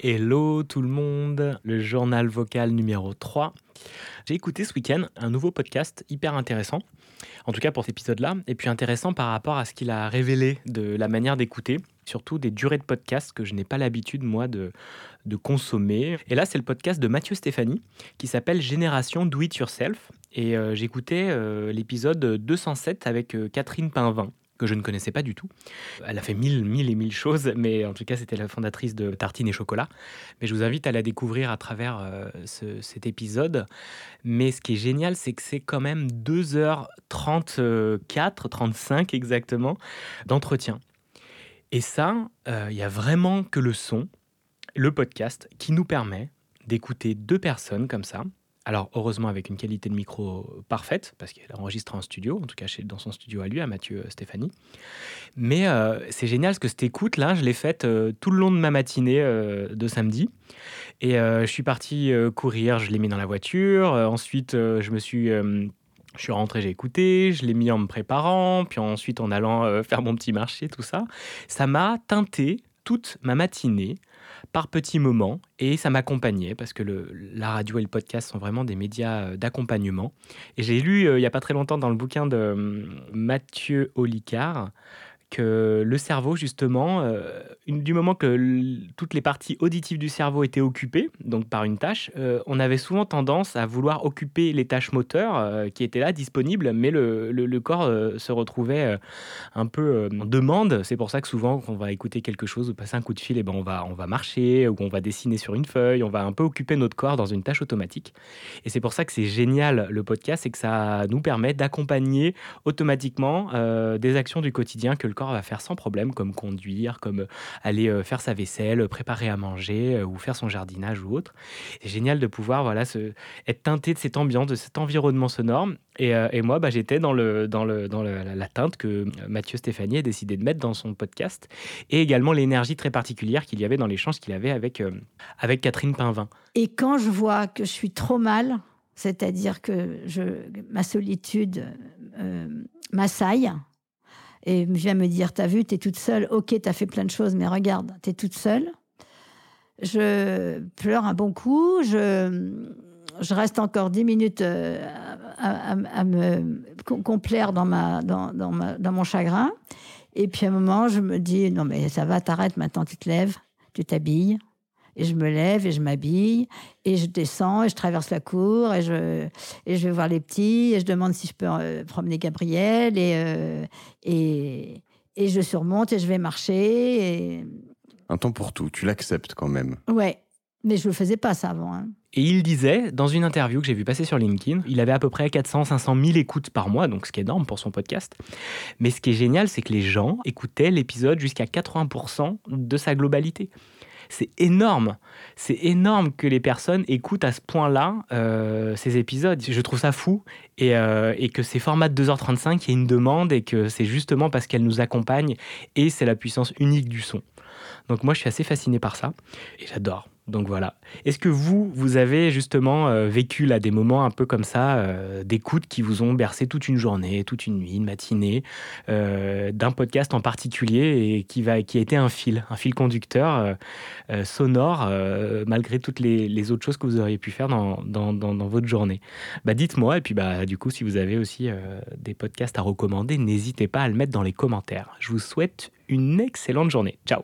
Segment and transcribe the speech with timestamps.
[0.00, 3.54] Hello tout le monde, le journal vocal numéro 3.
[4.26, 6.80] J'ai écouté ce week-end un nouveau podcast hyper intéressant,
[7.46, 10.10] en tout cas pour cet épisode-là, et puis intéressant par rapport à ce qu'il a
[10.10, 14.22] révélé de la manière d'écouter, surtout des durées de podcast que je n'ai pas l'habitude
[14.22, 14.70] moi de,
[15.42, 16.18] consommer.
[16.28, 17.80] Et là c'est le podcast de Mathieu Stéphanie
[18.18, 23.90] qui s'appelle Génération Do It Yourself, et euh, j'écoutais euh, l'épisode 207 avec euh, Catherine
[23.90, 25.48] Pinvin que je ne connaissais pas du tout.
[26.06, 28.94] Elle a fait mille, mille et mille choses, mais en tout cas, c'était la fondatrice
[28.94, 29.88] de Tartine et Chocolat.
[30.40, 33.66] Mais je vous invite à la découvrir à travers euh, ce- cet épisode.
[34.24, 39.76] Mais ce qui est génial, c'est que c'est quand même 2h34, 35 exactement,
[40.26, 40.80] d'entretien.
[41.72, 44.08] Et ça, euh, il y a vraiment que le son,
[44.74, 46.30] le podcast, qui nous permet
[46.66, 48.24] d'écouter deux personnes comme ça.
[48.68, 52.56] Alors, heureusement, avec une qualité de micro parfaite, parce qu'elle enregistre en studio, en tout
[52.56, 54.50] cas chez, dans son studio à lui, à Mathieu euh, Stéphanie.
[55.36, 58.50] Mais euh, c'est génial parce que cette écoute-là, je l'ai faite euh, tout le long
[58.50, 60.28] de ma matinée de samedi.
[61.00, 63.92] Et je suis parti courir, je l'ai mis dans la voiture.
[63.92, 65.28] Ensuite, je me suis.
[65.28, 65.68] je
[66.16, 70.02] suis rentré, j'ai écouté, je l'ai mis en me préparant, puis ensuite en allant faire
[70.02, 71.04] mon petit marché, tout ça.
[71.48, 73.96] Ça m'a teinté toute ma matinée
[74.52, 78.64] par petits moments et ça m'accompagnait parce que la radio et le podcast sont vraiment
[78.64, 80.12] des médias euh, d'accompagnement.
[80.56, 82.86] Et j'ai lu euh, il n'y a pas très longtemps dans le bouquin de euh,
[83.12, 84.70] Mathieu Olicard
[85.28, 88.38] que le cerveau, justement, euh, du moment que
[88.96, 92.78] toutes les parties auditives du cerveau étaient occupées, donc par une tâche, euh, on avait
[92.78, 97.32] souvent tendance à vouloir occuper les tâches moteurs euh, qui étaient là, disponibles, mais le,
[97.32, 98.98] le- corps se retrouvait
[99.54, 100.82] un peu en demande.
[100.84, 103.14] C'est pour ça que souvent, quand on va écouter quelque chose ou passer un coup
[103.14, 105.64] de fil, eh ben, on, va, on va marcher ou on va dessiner sur une
[105.64, 108.12] feuille, on va un peu occuper notre corps dans une tâche automatique.
[108.64, 112.34] Et c'est pour ça que c'est génial le podcast, c'est que ça nous permet d'accompagner
[112.66, 113.50] automatiquement
[113.98, 117.26] des actions du quotidien que le corps va faire sans problème, comme conduire, comme euh,
[117.64, 121.34] aller euh, faire sa vaisselle, euh, préparer à manger ou faire son jardinage ou autre.
[121.82, 122.82] C'est génial de pouvoir voilà,
[123.48, 125.68] être teinté de cette ambiance, de cet environnement sonore.
[125.98, 130.02] Et, moi, bah, j'étais dans, le, dans, le, dans la, teinte que Mathieu Stéphanie a
[130.02, 131.48] décidé de mettre dans son podcast
[131.88, 134.82] et également l'énergie très particulière qu'il y avait dans l'échange qu'il avait avec,
[135.38, 136.28] avec Catherine Pinvin.
[136.54, 138.58] Et quand je vois que je suis trop mal,
[138.94, 140.22] c'est-à-dire que je,
[140.70, 141.64] ma solitude
[142.92, 143.50] m'assaille,
[144.46, 147.34] et vient me dire, t'as vu, t'es toute seule, ok, t'as fait plein de choses,
[147.34, 148.70] mais regarde, t'es toute seule.
[149.82, 152.64] Je pleure un bon coup, je,
[153.20, 154.88] je reste encore dix minutes euh,
[155.36, 159.50] à, me com- complaire dans, ma, dans, dans, ma- dans mon chagrin.
[160.14, 162.96] Et puis à un moment, je me dis, non mais ça va, t'arrêtes maintenant, tu
[162.96, 163.36] te lèves,
[163.74, 164.38] tu t'habilles.
[164.96, 166.48] Et je me lève et je m'habille
[166.86, 169.26] et je descends et je traverse la cour et je,
[169.66, 172.96] et je vais voir les petits et je demande si je peux euh, promener Gabriel
[172.96, 173.66] et, euh,
[174.04, 174.82] et,
[175.16, 177.34] et je surmonte et je vais marcher.
[177.36, 177.46] Et...
[178.08, 179.76] Un temps pour tout, tu l'acceptes quand même.
[179.90, 180.22] Ouais,
[180.64, 181.74] mais je le faisais pas ça avant.
[181.74, 181.88] hein.
[182.18, 184.98] Et il disait, dans une interview que j'ai vu passer sur LinkedIn, il avait à
[184.98, 188.14] peu près 400-500 000 écoutes par mois, donc ce qui est énorme pour son podcast.
[188.80, 192.94] Mais ce qui est génial, c'est que les gens écoutaient l'épisode jusqu'à 80% de sa
[192.94, 193.50] globalité.
[194.08, 194.96] C'est énorme.
[195.36, 199.42] C'est énorme que les personnes écoutent à ce point-là euh, ces épisodes.
[199.46, 200.22] Je trouve ça fou.
[200.58, 204.30] Et, euh, que ces formats de 2h35, il y une demande et que c'est justement
[204.30, 205.36] parce qu'elles nous accompagnent
[205.74, 207.22] et c'est la puissance unique du son.
[207.88, 209.12] Donc moi, je suis assez fasciné par ça
[209.58, 210.08] et j'adore.
[210.28, 210.74] Donc voilà.
[211.04, 214.76] Est-ce que vous, vous avez justement euh, vécu là des moments un peu comme ça,
[214.76, 218.42] euh, d'écoute qui vous ont bercé toute une journée, toute une nuit, une matinée,
[218.88, 223.56] euh, d'un podcast en particulier et qui, a été un fil, un fil conducteur
[224.24, 224.90] sonore,
[225.46, 229.00] malgré toutes les, autres choses que vous auriez pu faire dans, votre journée?
[229.44, 231.48] Bah, Dites-moi, et puis bah, du coup, si vous avez aussi
[231.98, 234.96] des podcasts à recommander, n'hésitez pas à le mettre dans les commentaires.
[234.98, 236.98] Je vous souhaite une excellente journée.
[237.06, 237.22] Ciao